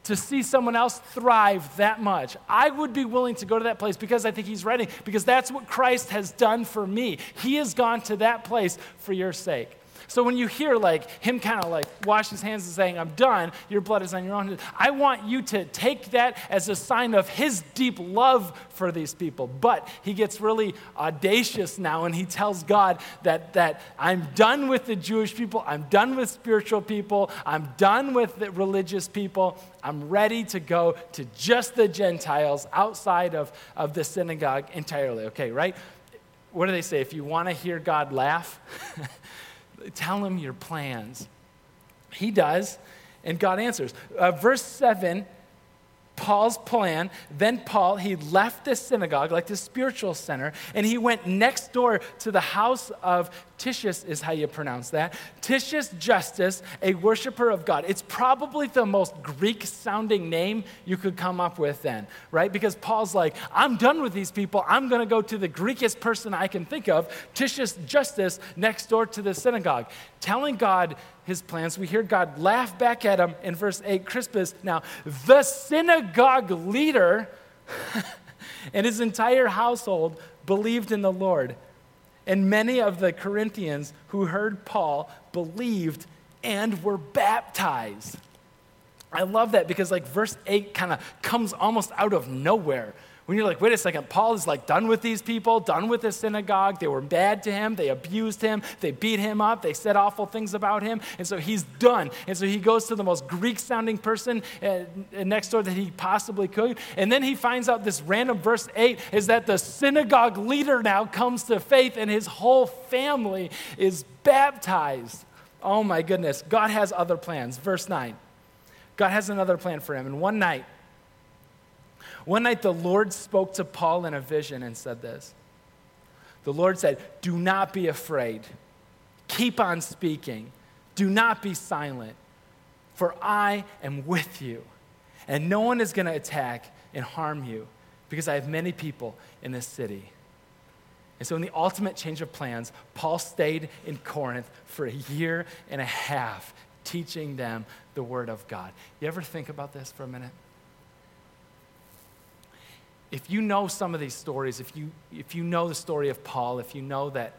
to 0.04 0.16
see 0.16 0.42
someone 0.42 0.75
else 0.75 0.99
thrive 0.99 1.76
that 1.76 2.00
much. 2.00 2.37
I 2.49 2.70
would 2.70 2.94
be 2.94 3.04
willing 3.04 3.35
to 3.37 3.47
go 3.47 3.58
to 3.58 3.64
that 3.64 3.78
place 3.78 3.97
because 3.97 4.25
I 4.25 4.30
think 4.30 4.47
he's 4.47 4.64
ready, 4.64 4.88
because 5.04 5.25
that's 5.25 5.50
what 5.50 5.66
Christ 5.66 6.08
has 6.11 6.32
done 6.32 6.64
for 6.64 6.87
me. 6.87 7.18
He 7.42 7.56
has 7.56 7.75
gone 7.75 8.00
to 8.02 8.16
that 8.16 8.44
place 8.44 8.78
for 8.97 9.12
your 9.12 9.35
sake. 9.35 9.70
So 10.08 10.22
when 10.22 10.36
you 10.36 10.46
hear 10.46 10.76
like 10.76 11.08
him 11.22 11.38
kind 11.38 11.62
of 11.62 11.70
like 11.70 11.86
wash 12.06 12.30
his 12.30 12.40
hands 12.40 12.64
and 12.64 12.74
saying, 12.74 12.98
I'm 12.98 13.10
done, 13.10 13.52
your 13.68 13.82
blood 13.82 14.02
is 14.02 14.14
on 14.14 14.24
your 14.24 14.34
own, 14.34 14.58
I 14.76 14.90
want 14.90 15.24
you 15.24 15.42
to 15.42 15.66
take 15.66 16.10
that 16.12 16.38
as 16.48 16.68
a 16.68 16.74
sign 16.74 17.14
of 17.14 17.28
his 17.28 17.62
deep 17.74 17.98
love 18.00 18.58
for 18.70 18.90
these 18.90 19.14
people. 19.14 19.46
But 19.46 19.86
he 20.02 20.14
gets 20.14 20.40
really 20.40 20.74
audacious 20.96 21.78
now 21.78 22.06
and 22.06 22.14
he 22.14 22.24
tells 22.24 22.62
God 22.62 23.00
that, 23.22 23.52
that 23.52 23.82
I'm 23.98 24.28
done 24.34 24.68
with 24.68 24.86
the 24.86 24.96
Jewish 24.96 25.34
people, 25.34 25.62
I'm 25.66 25.82
done 25.90 26.16
with 26.16 26.30
spiritual 26.30 26.80
people, 26.80 27.30
I'm 27.44 27.68
done 27.76 28.14
with 28.14 28.36
the 28.36 28.50
religious 28.50 29.08
people. 29.08 29.58
I'm 29.82 30.08
ready 30.08 30.44
to 30.44 30.60
go 30.60 30.96
to 31.12 31.24
just 31.36 31.74
the 31.74 31.88
Gentiles 31.88 32.66
outside 32.72 33.34
of, 33.34 33.52
of 33.76 33.94
the 33.94 34.04
synagogue 34.04 34.66
entirely. 34.72 35.24
Okay, 35.26 35.50
right? 35.50 35.76
What 36.52 36.66
do 36.66 36.72
they 36.72 36.82
say? 36.82 37.00
If 37.00 37.12
you 37.12 37.24
want 37.24 37.48
to 37.48 37.54
hear 37.54 37.78
God 37.78 38.12
laugh, 38.12 38.60
Tell 39.94 40.25
him 40.25 40.38
your 40.38 40.52
plans. 40.52 41.28
He 42.12 42.30
does, 42.30 42.78
and 43.25 43.38
God 43.38 43.58
answers. 43.58 43.94
Uh, 44.16 44.32
verse 44.32 44.62
7 44.62 45.26
Paul's 46.18 46.58
plan. 46.58 47.11
Then 47.30 47.62
Paul, 47.64 47.97
he 47.97 48.16
left 48.16 48.64
the 48.64 48.75
synagogue, 48.75 49.30
like 49.30 49.47
the 49.47 49.56
spiritual 49.56 50.14
center, 50.14 50.52
and 50.75 50.85
he 50.85 50.99
went 50.99 51.26
next 51.26 51.73
door 51.73 52.00
to 52.20 52.32
the 52.32 52.40
house 52.40 52.90
of 53.02 53.30
Titius 53.58 54.04
is 54.04 54.22
how 54.22 54.32
you 54.32 54.46
pronounce 54.46 54.90
that. 54.90 55.14
Titius 55.40 55.90
Justus, 55.98 56.62
a 56.80 56.94
worshiper 56.94 57.50
of 57.50 57.64
God. 57.64 57.84
It's 57.88 58.02
probably 58.02 58.68
the 58.68 58.86
most 58.86 59.20
Greek 59.22 59.66
sounding 59.66 60.30
name 60.30 60.64
you 60.84 60.96
could 60.96 61.16
come 61.16 61.40
up 61.40 61.58
with 61.58 61.82
then, 61.82 62.06
right? 62.30 62.52
Because 62.52 62.76
Paul's 62.76 63.14
like, 63.14 63.34
I'm 63.52 63.76
done 63.76 64.00
with 64.00 64.12
these 64.12 64.30
people. 64.30 64.64
I'm 64.66 64.88
going 64.88 65.00
to 65.00 65.06
go 65.06 65.20
to 65.20 65.36
the 65.36 65.48
Greekest 65.48 65.98
person 66.00 66.32
I 66.32 66.46
can 66.46 66.64
think 66.64 66.88
of, 66.88 67.12
Titius 67.34 67.76
Justus, 67.84 68.38
next 68.56 68.86
door 68.86 69.06
to 69.06 69.22
the 69.22 69.34
synagogue, 69.34 69.90
telling 70.20 70.56
God 70.56 70.96
his 71.24 71.42
plans. 71.42 71.76
We 71.76 71.86
hear 71.86 72.02
God 72.02 72.38
laugh 72.38 72.78
back 72.78 73.04
at 73.04 73.18
him 73.18 73.34
in 73.42 73.54
verse 73.54 73.82
8. 73.84 74.06
Crispus, 74.06 74.54
now, 74.62 74.82
the 75.26 75.42
synagogue 75.42 76.50
leader 76.50 77.28
and 78.72 78.86
his 78.86 79.00
entire 79.00 79.48
household 79.48 80.20
believed 80.46 80.92
in 80.92 81.02
the 81.02 81.12
Lord. 81.12 81.56
And 82.28 82.49
many 82.49 82.80
of 82.80 83.00
the 83.00 83.12
Corinthians 83.12 83.92
who 84.08 84.26
heard 84.26 84.64
Paul 84.64 85.11
believed 85.32 86.06
and 86.44 86.85
were 86.85 86.99
baptized. 86.99 88.18
I 89.11 89.23
love 89.23 89.52
that 89.52 89.66
because, 89.66 89.90
like, 89.90 90.06
verse 90.06 90.37
8 90.47 90.75
kind 90.75 90.92
of 90.92 91.14
comes 91.23 91.52
almost 91.54 91.90
out 91.97 92.12
of 92.12 92.28
nowhere 92.28 92.94
when 93.28 93.37
you're 93.37 93.47
like, 93.47 93.61
wait 93.61 93.75
a 93.75 93.76
second, 93.76 94.08
Paul 94.08 94.32
is 94.32 94.47
like 94.47 94.64
done 94.64 94.88
with 94.88 95.02
these 95.02 95.20
people, 95.20 95.61
done 95.61 95.88
with 95.88 96.00
the 96.00 96.12
synagogue. 96.12 96.80
They 96.80 96.87
were 96.87 97.02
bad 97.02 97.42
to 97.42 97.52
him. 97.52 97.75
They 97.75 97.90
abused 97.90 98.40
him. 98.40 98.62
They 98.80 98.90
beat 98.90 99.20
him 99.20 99.42
up. 99.42 99.61
They 99.61 99.75
said 99.75 99.97
awful 99.97 100.25
things 100.25 100.54
about 100.54 100.82
him. 100.82 101.02
And 101.18 101.26
so 101.26 101.37
he's 101.37 101.64
done. 101.78 102.11
And 102.26 102.38
so 102.38 102.47
he 102.47 102.56
goes 102.56 102.87
to 102.87 102.94
the 102.94 103.04
most 103.04 103.26
Greek 103.26 103.58
sounding 103.58 103.99
person 103.99 104.42
uh, 104.62 104.85
next 105.12 105.50
door 105.50 105.62
that 105.62 105.75
he 105.75 105.90
possibly 105.90 106.49
could. 106.49 106.78
And 106.97 107.12
then 107.12 107.23
he 107.23 107.35
finds 107.35 107.68
out 107.68 107.85
this 107.85 108.00
random 108.00 108.38
verse 108.38 108.66
8 108.75 108.99
is 109.12 109.26
that 109.26 109.44
the 109.44 109.58
synagogue 109.58 110.38
leader 110.38 110.82
now 110.82 111.04
comes 111.04 111.42
to 111.44 111.61
faith 111.61 111.99
and 111.99 112.11
his 112.11 112.26
whole 112.26 112.64
family 112.64 113.50
is 113.76 114.04
baptized. 114.25 115.26
Oh 115.62 115.85
my 115.85 116.00
goodness. 116.00 116.42
God 116.49 116.70
has 116.70 116.94
other 116.97 117.18
plans. 117.18 117.58
Verse 117.58 117.90
9. 117.90 118.16
God 118.97 119.11
has 119.11 119.28
another 119.28 119.58
plan 119.58 119.80
for 119.80 119.94
him. 119.94 120.06
And 120.06 120.18
one 120.18 120.38
night, 120.38 120.64
one 122.28 122.42
night, 122.42 122.61
the 122.61 122.75
Lord 122.75 123.14
spoke 123.14 123.54
to 123.54 123.64
Paul 123.64 124.04
in 124.04 124.12
a 124.12 124.20
vision 124.20 124.62
and 124.62 124.76
said 124.76 125.00
this 125.00 125.32
The 126.44 126.52
Lord 126.52 126.78
said, 126.78 126.99
Do 127.23 127.38
not 127.38 127.73
be 127.73 127.88
afraid. 127.88 128.42
Keep 129.28 129.58
on 129.58 129.80
speaking. 129.80 130.52
Do 130.94 131.08
not 131.08 131.40
be 131.40 131.54
silent, 131.54 132.16
for 132.94 133.14
I 133.23 133.64
am 133.82 134.06
with 134.06 134.42
you. 134.42 134.62
And 135.26 135.49
no 135.49 135.61
one 135.61 135.80
is 135.80 135.94
going 135.94 136.04
to 136.04 136.12
attack 136.12 136.75
and 136.92 137.02
harm 137.02 137.44
you 137.44 137.66
because 138.11 138.28
I 138.28 138.35
have 138.35 138.47
many 138.47 138.73
people 138.73 139.16
in 139.42 139.52
this 139.52 139.66
city. 139.66 140.11
And 141.18 141.26
so, 141.26 141.35
in 141.35 141.40
the 141.40 141.50
ultimate 141.54 141.97
change 141.97 142.20
of 142.20 142.30
plans, 142.30 142.73
Paul 142.92 143.18
stayed 143.18 143.70
in 143.87 143.97
Corinth 143.97 144.50
for 144.66 144.85
a 144.85 144.92
year 144.92 145.47
and 145.70 145.80
a 145.80 145.87
half, 145.87 146.52
teaching 146.85 147.37
them 147.37 147.64
the 147.94 148.02
Word 148.02 148.28
of 148.28 148.47
God. 148.49 148.73
You 149.00 149.08
ever 149.08 149.23
think 149.23 149.49
about 149.49 149.73
this 149.73 149.90
for 149.92 150.02
a 150.02 150.06
minute? 150.08 150.32
If 153.10 153.30
you 153.30 153.40
know 153.40 153.68
some 153.68 153.94
of 153.94 154.00
these 154.00 154.14
stories, 154.14 154.60
if 154.60 154.76
you, 154.76 154.90
if 155.12 155.34
you 155.34 155.42
know 155.42 155.68
the 155.68 155.74
story 155.74 156.08
of 156.08 156.22
Paul, 156.24 156.58
if 156.58 156.74
you 156.74 156.82
know 156.82 157.10
that 157.10 157.34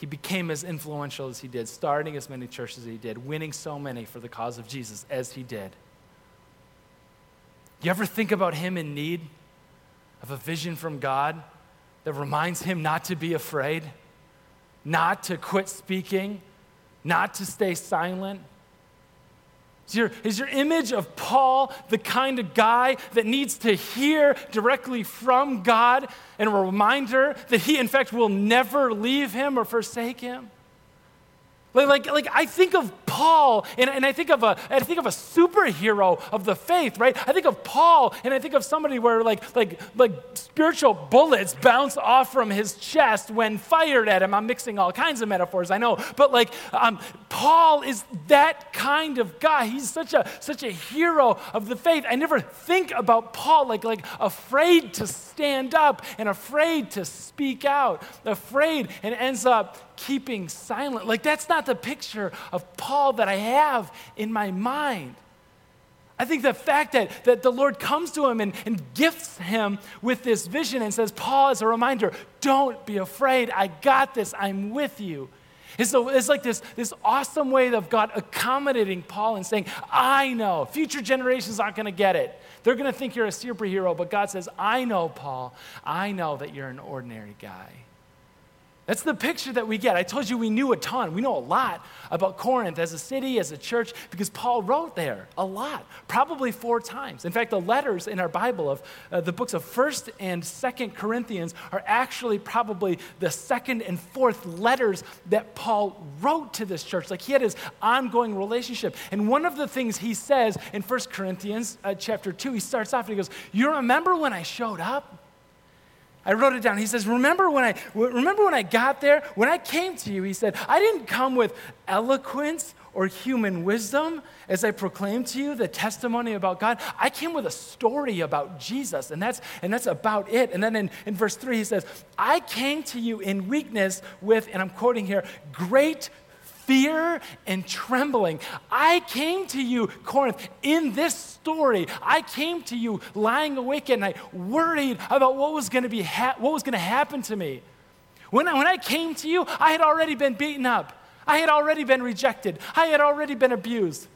he 0.00 0.06
became 0.06 0.50
as 0.50 0.64
influential 0.64 1.28
as 1.28 1.38
he 1.38 1.48
did, 1.48 1.68
starting 1.68 2.16
as 2.16 2.28
many 2.28 2.46
churches 2.48 2.78
as 2.78 2.84
he 2.86 2.96
did, 2.96 3.24
winning 3.24 3.52
so 3.52 3.78
many 3.78 4.04
for 4.04 4.18
the 4.18 4.28
cause 4.28 4.58
of 4.58 4.66
Jesus 4.66 5.06
as 5.08 5.32
he 5.32 5.42
did, 5.44 5.70
you 7.82 7.90
ever 7.90 8.06
think 8.06 8.30
about 8.30 8.54
him 8.54 8.76
in 8.76 8.94
need 8.94 9.20
of 10.22 10.30
a 10.30 10.36
vision 10.36 10.76
from 10.76 11.00
God 11.00 11.42
that 12.04 12.12
reminds 12.12 12.62
him 12.62 12.82
not 12.82 13.04
to 13.06 13.16
be 13.16 13.34
afraid, 13.34 13.82
not 14.84 15.24
to 15.24 15.36
quit 15.36 15.68
speaking, 15.68 16.40
not 17.02 17.34
to 17.34 17.46
stay 17.46 17.74
silent? 17.74 18.40
Is 19.88 19.94
your, 19.94 20.10
is 20.24 20.38
your 20.38 20.48
image 20.48 20.92
of 20.92 21.14
Paul 21.16 21.72
the 21.88 21.98
kind 21.98 22.38
of 22.38 22.54
guy 22.54 22.96
that 23.12 23.26
needs 23.26 23.58
to 23.58 23.74
hear 23.74 24.36
directly 24.50 25.02
from 25.02 25.62
God 25.62 26.08
and 26.38 26.48
a 26.48 26.52
reminder 26.52 27.36
that 27.48 27.62
he, 27.62 27.78
in 27.78 27.88
fact, 27.88 28.12
will 28.12 28.28
never 28.28 28.92
leave 28.92 29.32
him 29.32 29.58
or 29.58 29.64
forsake 29.64 30.20
him? 30.20 30.50
Like, 31.74 31.88
like, 31.88 32.06
like 32.06 32.28
I 32.32 32.46
think 32.46 32.74
of 32.74 32.92
Paul 33.06 33.66
and, 33.76 33.88
and 33.88 34.04
I 34.06 34.12
think 34.12 34.30
of 34.30 34.42
a 34.42 34.58
I 34.70 34.80
think 34.80 34.98
of 34.98 35.06
a 35.06 35.10
superhero 35.10 36.20
of 36.32 36.44
the 36.44 36.56
faith, 36.56 36.98
right? 36.98 37.16
I 37.28 37.32
think 37.32 37.46
of 37.46 37.62
Paul 37.62 38.14
and 38.24 38.32
I 38.32 38.38
think 38.38 38.54
of 38.54 38.64
somebody 38.64 38.98
where 38.98 39.22
like 39.22 39.54
like 39.54 39.80
like 39.96 40.12
spiritual 40.34 40.94
bullets 40.94 41.54
bounce 41.54 41.96
off 41.96 42.32
from 42.32 42.50
his 42.50 42.74
chest 42.74 43.30
when 43.30 43.58
fired 43.58 44.08
at 44.08 44.22
him. 44.22 44.34
I'm 44.34 44.46
mixing 44.46 44.78
all 44.78 44.92
kinds 44.92 45.22
of 45.22 45.28
metaphors, 45.28 45.70
I 45.70 45.78
know, 45.78 45.98
but 46.16 46.32
like 46.32 46.52
um, 46.72 46.98
Paul 47.28 47.82
is 47.82 48.04
that 48.28 48.72
kind 48.72 49.18
of 49.18 49.38
guy. 49.40 49.66
He's 49.66 49.90
such 49.90 50.14
a 50.14 50.28
such 50.40 50.62
a 50.62 50.70
hero 50.70 51.38
of 51.52 51.68
the 51.68 51.76
faith. 51.76 52.04
I 52.08 52.16
never 52.16 52.40
think 52.40 52.92
about 52.96 53.32
Paul 53.32 53.68
like 53.68 53.84
like 53.84 54.04
afraid 54.20 54.94
to 54.94 55.06
stand 55.06 55.74
up 55.74 56.02
and 56.18 56.28
afraid 56.28 56.90
to 56.92 57.04
speak 57.04 57.64
out, 57.64 58.02
afraid 58.24 58.88
and 59.02 59.14
ends 59.14 59.46
up 59.46 59.91
keeping 59.96 60.48
silent. 60.48 61.06
Like, 61.06 61.22
that's 61.22 61.48
not 61.48 61.66
the 61.66 61.74
picture 61.74 62.32
of 62.52 62.76
Paul 62.76 63.14
that 63.14 63.28
I 63.28 63.36
have 63.36 63.92
in 64.16 64.32
my 64.32 64.50
mind. 64.50 65.14
I 66.18 66.24
think 66.24 66.42
the 66.42 66.54
fact 66.54 66.92
that, 66.92 67.24
that 67.24 67.42
the 67.42 67.50
Lord 67.50 67.78
comes 67.78 68.12
to 68.12 68.28
him 68.28 68.40
and, 68.40 68.52
and 68.64 68.80
gifts 68.94 69.38
him 69.38 69.78
with 70.02 70.22
this 70.22 70.46
vision 70.46 70.82
and 70.82 70.94
says, 70.94 71.10
Paul, 71.10 71.50
as 71.50 71.62
a 71.62 71.66
reminder, 71.66 72.12
don't 72.40 72.84
be 72.86 72.98
afraid. 72.98 73.50
I 73.50 73.66
got 73.66 74.14
this. 74.14 74.32
I'm 74.38 74.70
with 74.70 75.00
you. 75.00 75.28
And 75.78 75.88
so 75.88 76.08
it's 76.10 76.28
like 76.28 76.42
this, 76.42 76.62
this 76.76 76.92
awesome 77.04 77.50
way 77.50 77.72
of 77.72 77.88
God 77.88 78.10
accommodating 78.14 79.02
Paul 79.02 79.36
and 79.36 79.46
saying, 79.46 79.66
I 79.90 80.32
know, 80.34 80.66
future 80.66 81.00
generations 81.00 81.58
aren't 81.58 81.76
going 81.76 81.86
to 81.86 81.92
get 81.92 82.14
it. 82.14 82.38
They're 82.62 82.74
going 82.74 82.92
to 82.92 82.96
think 82.96 83.16
you're 83.16 83.26
a 83.26 83.30
superhero, 83.30 83.96
but 83.96 84.10
God 84.10 84.30
says, 84.30 84.48
I 84.58 84.84
know, 84.84 85.08
Paul, 85.08 85.54
I 85.84 86.12
know 86.12 86.36
that 86.36 86.54
you're 86.54 86.68
an 86.68 86.78
ordinary 86.78 87.34
guy. 87.40 87.70
That's 88.84 89.02
the 89.02 89.14
picture 89.14 89.52
that 89.52 89.68
we 89.68 89.78
get. 89.78 89.94
I 89.94 90.02
told 90.02 90.28
you 90.28 90.36
we 90.36 90.50
knew 90.50 90.72
a 90.72 90.76
ton. 90.76 91.14
We 91.14 91.20
know 91.20 91.36
a 91.36 91.38
lot 91.38 91.86
about 92.10 92.36
Corinth 92.36 92.80
as 92.80 92.92
a 92.92 92.98
city, 92.98 93.38
as 93.38 93.52
a 93.52 93.56
church, 93.56 93.92
because 94.10 94.28
Paul 94.28 94.64
wrote 94.64 94.96
there 94.96 95.28
a 95.38 95.44
lot, 95.44 95.86
probably 96.08 96.50
four 96.50 96.80
times. 96.80 97.24
In 97.24 97.30
fact, 97.30 97.50
the 97.50 97.60
letters 97.60 98.08
in 98.08 98.18
our 98.18 98.28
Bible 98.28 98.68
of 98.68 98.82
uh, 99.12 99.20
the 99.20 99.32
books 99.32 99.54
of 99.54 99.64
1st 99.64 100.10
and 100.18 100.42
2nd 100.42 100.94
Corinthians 100.94 101.54
are 101.70 101.84
actually 101.86 102.40
probably 102.40 102.98
the 103.20 103.30
second 103.30 103.82
and 103.82 104.00
fourth 104.00 104.44
letters 104.46 105.04
that 105.26 105.54
Paul 105.54 106.04
wrote 106.20 106.54
to 106.54 106.64
this 106.64 106.82
church. 106.82 107.08
Like 107.08 107.22
he 107.22 107.32
had 107.32 107.40
his 107.40 107.54
ongoing 107.80 108.36
relationship. 108.36 108.96
And 109.12 109.28
one 109.28 109.46
of 109.46 109.56
the 109.56 109.68
things 109.68 109.98
he 109.98 110.12
says 110.12 110.58
in 110.72 110.82
1st 110.82 111.10
Corinthians 111.10 111.78
uh, 111.84 111.94
chapter 111.94 112.32
2, 112.32 112.54
he 112.54 112.60
starts 112.60 112.92
off 112.92 113.06
and 113.06 113.10
he 113.10 113.16
goes, 113.16 113.30
You 113.52 113.76
remember 113.76 114.16
when 114.16 114.32
I 114.32 114.42
showed 114.42 114.80
up? 114.80 115.21
I 116.24 116.34
wrote 116.34 116.52
it 116.52 116.62
down. 116.62 116.78
He 116.78 116.86
says, 116.86 117.06
remember 117.06 117.50
when, 117.50 117.64
I, 117.64 117.74
remember 117.94 118.44
when 118.44 118.54
I 118.54 118.62
got 118.62 119.00
there? 119.00 119.22
When 119.34 119.48
I 119.48 119.58
came 119.58 119.96
to 119.96 120.12
you, 120.12 120.22
he 120.22 120.32
said, 120.32 120.56
I 120.68 120.78
didn't 120.78 121.06
come 121.06 121.34
with 121.34 121.54
eloquence 121.88 122.74
or 122.94 123.06
human 123.06 123.64
wisdom 123.64 124.22
as 124.48 124.64
I 124.64 124.70
proclaimed 124.70 125.26
to 125.28 125.42
you 125.42 125.54
the 125.54 125.66
testimony 125.66 126.34
about 126.34 126.60
God. 126.60 126.78
I 126.98 127.10
came 127.10 127.32
with 127.32 127.46
a 127.46 127.50
story 127.50 128.20
about 128.20 128.60
Jesus, 128.60 129.10
and 129.10 129.22
that's, 129.22 129.40
and 129.62 129.72
that's 129.72 129.86
about 129.86 130.30
it. 130.30 130.52
And 130.52 130.62
then 130.62 130.76
in, 130.76 130.90
in 131.06 131.14
verse 131.14 131.36
3, 131.36 131.56
he 131.56 131.64
says, 131.64 131.86
I 132.18 132.40
came 132.40 132.82
to 132.84 133.00
you 133.00 133.20
in 133.20 133.48
weakness 133.48 134.02
with, 134.20 134.48
and 134.52 134.60
I'm 134.60 134.70
quoting 134.70 135.06
here, 135.06 135.24
great 135.52 136.10
fear 136.66 137.20
and 137.46 137.66
trembling. 137.66 138.40
I 138.70 139.00
came 139.00 139.46
to 139.48 139.62
you, 139.62 139.88
Corinth, 140.04 140.48
in 140.62 140.92
this 140.92 141.14
story. 141.14 141.86
I 142.02 142.22
came 142.22 142.62
to 142.64 142.76
you 142.76 143.00
lying 143.14 143.56
awake 143.56 143.90
at 143.90 143.98
night, 143.98 144.16
worried 144.32 144.98
about 145.10 145.36
what 145.36 145.52
was 145.52 145.68
going 145.68 145.82
to 145.82 145.88
be 145.88 146.02
ha- 146.02 146.36
what 146.38 146.52
was 146.52 146.62
going 146.62 146.72
to 146.72 146.78
happen 146.78 147.22
to 147.22 147.36
me. 147.36 147.62
When 148.30 148.48
I, 148.48 148.54
when 148.54 148.66
I 148.66 148.76
came 148.76 149.14
to 149.16 149.28
you, 149.28 149.44
I 149.58 149.72
had 149.72 149.80
already 149.80 150.14
been 150.14 150.34
beaten 150.34 150.66
up. 150.66 150.92
I 151.26 151.38
had 151.38 151.48
already 151.48 151.84
been 151.84 152.02
rejected. 152.02 152.58
I 152.74 152.86
had 152.86 153.00
already 153.00 153.34
been 153.34 153.52
abused. 153.52 154.08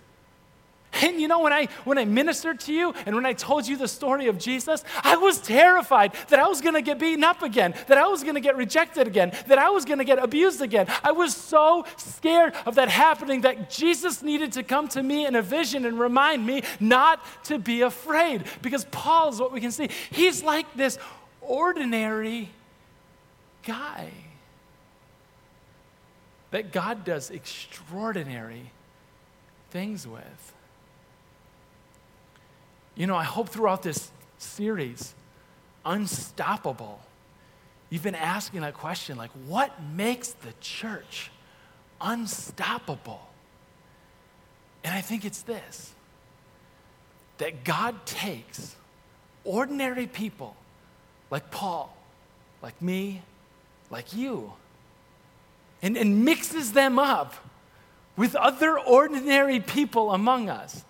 And 1.02 1.20
you 1.20 1.28
know, 1.28 1.40
when 1.40 1.52
I, 1.52 1.68
when 1.84 1.98
I 1.98 2.04
ministered 2.04 2.60
to 2.60 2.72
you 2.72 2.94
and 3.04 3.14
when 3.14 3.26
I 3.26 3.32
told 3.32 3.66
you 3.66 3.76
the 3.76 3.88
story 3.88 4.28
of 4.28 4.38
Jesus, 4.38 4.84
I 5.02 5.16
was 5.16 5.38
terrified 5.38 6.14
that 6.28 6.38
I 6.38 6.48
was 6.48 6.60
going 6.60 6.74
to 6.74 6.82
get 6.82 6.98
beaten 6.98 7.24
up 7.24 7.42
again, 7.42 7.74
that 7.88 7.98
I 7.98 8.06
was 8.06 8.22
going 8.22 8.34
to 8.34 8.40
get 8.40 8.56
rejected 8.56 9.06
again, 9.06 9.32
that 9.46 9.58
I 9.58 9.70
was 9.70 9.84
going 9.84 9.98
to 9.98 10.04
get 10.04 10.18
abused 10.18 10.62
again. 10.62 10.86
I 11.02 11.12
was 11.12 11.34
so 11.36 11.84
scared 11.96 12.54
of 12.64 12.76
that 12.76 12.88
happening 12.88 13.42
that 13.42 13.70
Jesus 13.70 14.22
needed 14.22 14.52
to 14.52 14.62
come 14.62 14.88
to 14.88 15.02
me 15.02 15.26
in 15.26 15.34
a 15.34 15.42
vision 15.42 15.84
and 15.84 15.98
remind 15.98 16.46
me 16.46 16.62
not 16.80 17.24
to 17.44 17.58
be 17.58 17.82
afraid. 17.82 18.44
Because 18.62 18.84
Paul 18.86 19.30
is 19.30 19.40
what 19.40 19.52
we 19.52 19.60
can 19.60 19.72
see. 19.72 19.88
He's 20.10 20.42
like 20.42 20.66
this 20.74 20.98
ordinary 21.40 22.50
guy 23.64 24.10
that 26.50 26.72
God 26.72 27.04
does 27.04 27.30
extraordinary 27.30 28.70
things 29.70 30.06
with. 30.06 30.55
You 32.96 33.06
know, 33.06 33.14
I 33.14 33.24
hope 33.24 33.50
throughout 33.50 33.82
this 33.82 34.10
series, 34.38 35.14
Unstoppable, 35.84 36.98
you've 37.90 38.02
been 38.02 38.16
asking 38.16 38.62
that 38.62 38.74
question 38.74 39.16
like, 39.16 39.30
what 39.46 39.70
makes 39.94 40.30
the 40.30 40.52
church 40.60 41.30
unstoppable? 42.00 43.20
And 44.82 44.94
I 44.94 45.00
think 45.00 45.24
it's 45.24 45.42
this 45.42 45.92
that 47.38 47.64
God 47.64 48.06
takes 48.06 48.74
ordinary 49.44 50.06
people 50.06 50.56
like 51.30 51.50
Paul, 51.50 51.94
like 52.62 52.80
me, 52.80 53.22
like 53.90 54.14
you, 54.14 54.54
and, 55.82 55.96
and 55.98 56.24
mixes 56.24 56.72
them 56.72 56.98
up 56.98 57.34
with 58.16 58.34
other 58.34 58.78
ordinary 58.78 59.60
people 59.60 60.12
among 60.12 60.48
us. 60.48 60.82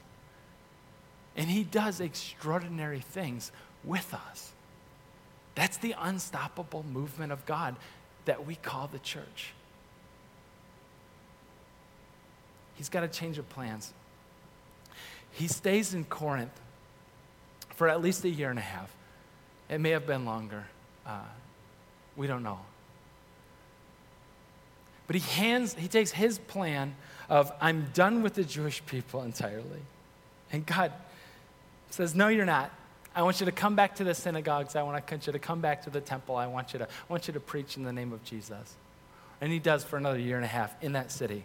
And 1.36 1.50
he 1.50 1.64
does 1.64 2.00
extraordinary 2.00 3.00
things 3.00 3.52
with 3.84 4.14
us. 4.14 4.52
That's 5.54 5.76
the 5.76 5.94
unstoppable 5.98 6.84
movement 6.90 7.32
of 7.32 7.44
God 7.46 7.76
that 8.24 8.46
we 8.46 8.56
call 8.56 8.88
the 8.88 8.98
church. 8.98 9.52
He's 12.74 12.88
got 12.88 13.04
a 13.04 13.08
change 13.08 13.38
of 13.38 13.48
plans. 13.48 13.92
He 15.30 15.48
stays 15.48 15.94
in 15.94 16.04
Corinth 16.04 16.60
for 17.74 17.88
at 17.88 18.00
least 18.00 18.24
a 18.24 18.28
year 18.28 18.50
and 18.50 18.58
a 18.58 18.62
half. 18.62 18.94
It 19.68 19.80
may 19.80 19.90
have 19.90 20.06
been 20.06 20.24
longer. 20.24 20.64
Uh, 21.06 21.20
we 22.16 22.26
don't 22.26 22.42
know. 22.42 22.60
But 25.06 25.16
he 25.16 25.22
hands, 25.40 25.74
he 25.74 25.88
takes 25.88 26.10
his 26.10 26.38
plan 26.38 26.96
of, 27.28 27.52
I'm 27.60 27.90
done 27.94 28.22
with 28.22 28.34
the 28.34 28.44
Jewish 28.44 28.84
people 28.86 29.22
entirely. 29.22 29.82
And 30.50 30.64
God 30.66 30.92
says, 31.90 32.14
No, 32.14 32.28
you're 32.28 32.44
not. 32.44 32.70
I 33.14 33.22
want 33.22 33.40
you 33.40 33.46
to 33.46 33.52
come 33.52 33.74
back 33.74 33.96
to 33.96 34.04
the 34.04 34.14
synagogues. 34.14 34.76
I 34.76 34.82
want 34.82 35.10
you 35.10 35.32
to 35.32 35.38
come 35.38 35.60
back 35.62 35.82
to 35.84 35.90
the 35.90 36.02
temple. 36.02 36.36
I 36.36 36.46
want 36.46 36.74
you 36.74 36.80
to, 36.80 36.84
I 36.84 36.88
want 37.08 37.26
you 37.26 37.32
to 37.32 37.40
preach 37.40 37.78
in 37.78 37.82
the 37.82 37.92
name 37.92 38.12
of 38.12 38.22
Jesus. 38.24 38.74
And 39.40 39.50
he 39.50 39.58
does 39.58 39.84
for 39.84 39.96
another 39.96 40.18
year 40.18 40.36
and 40.36 40.44
a 40.44 40.48
half 40.48 40.74
in 40.82 40.92
that 40.92 41.10
city. 41.10 41.44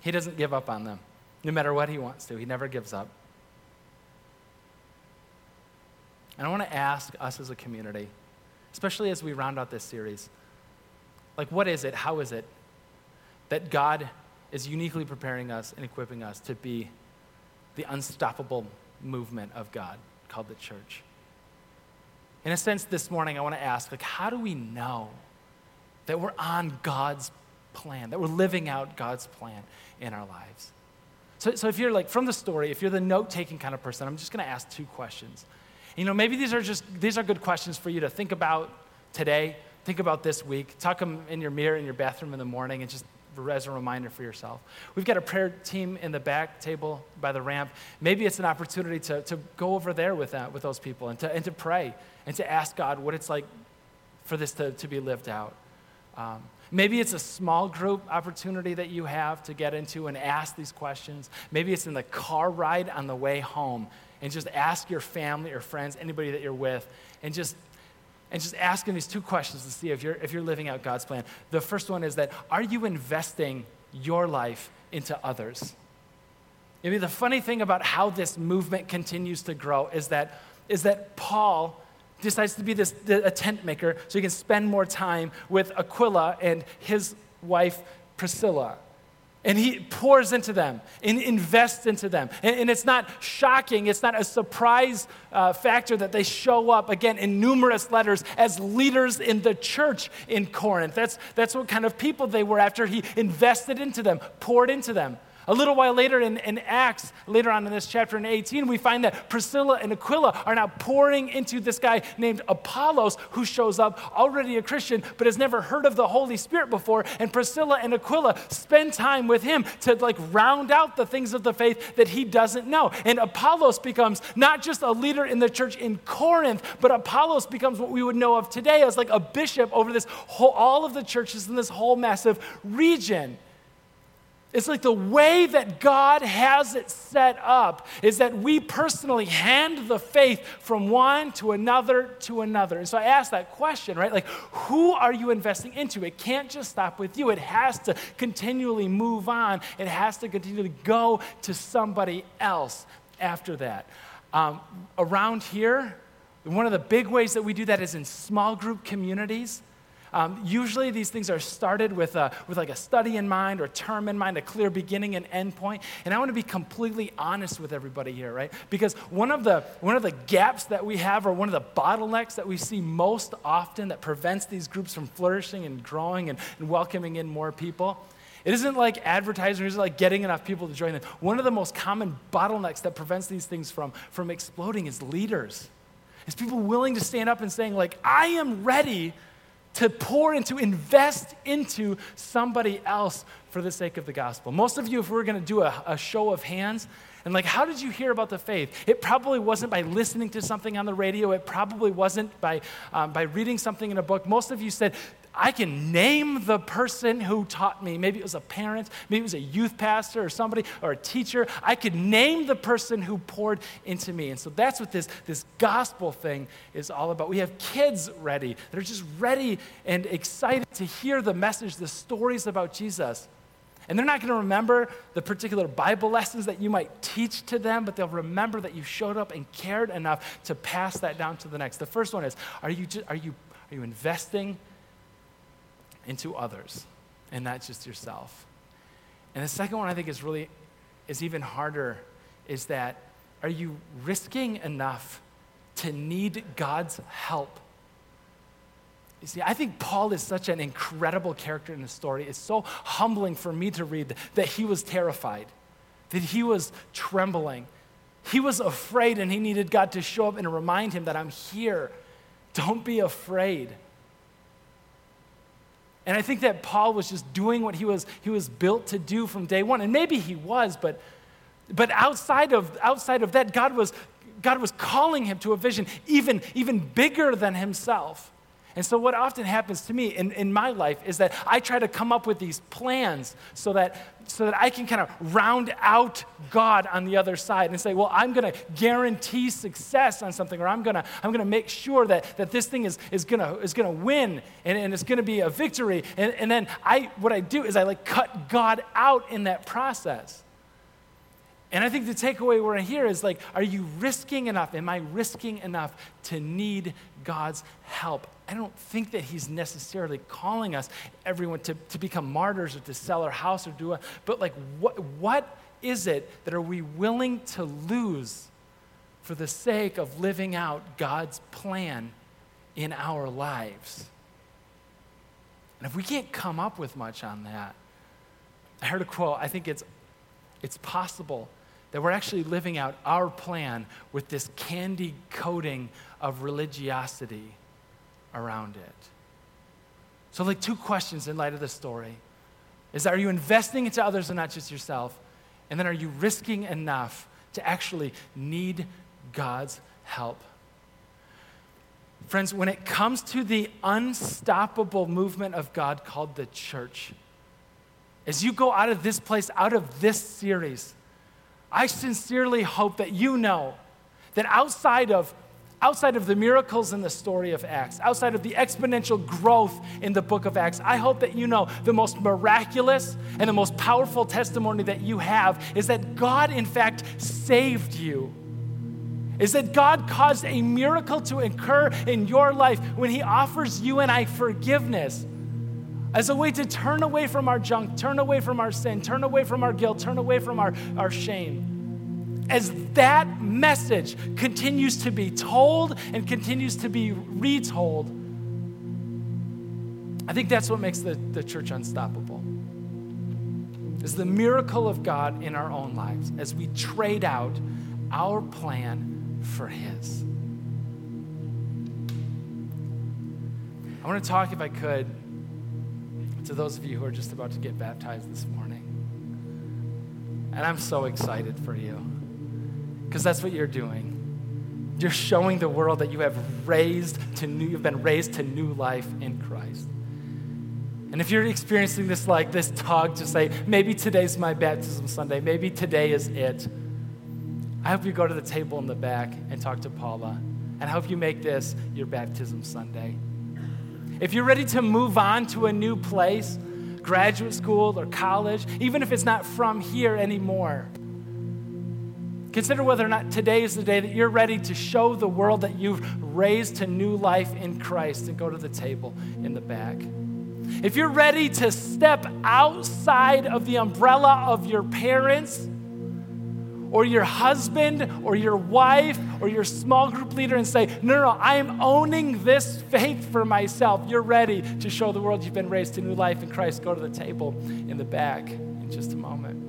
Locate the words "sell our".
312.94-313.30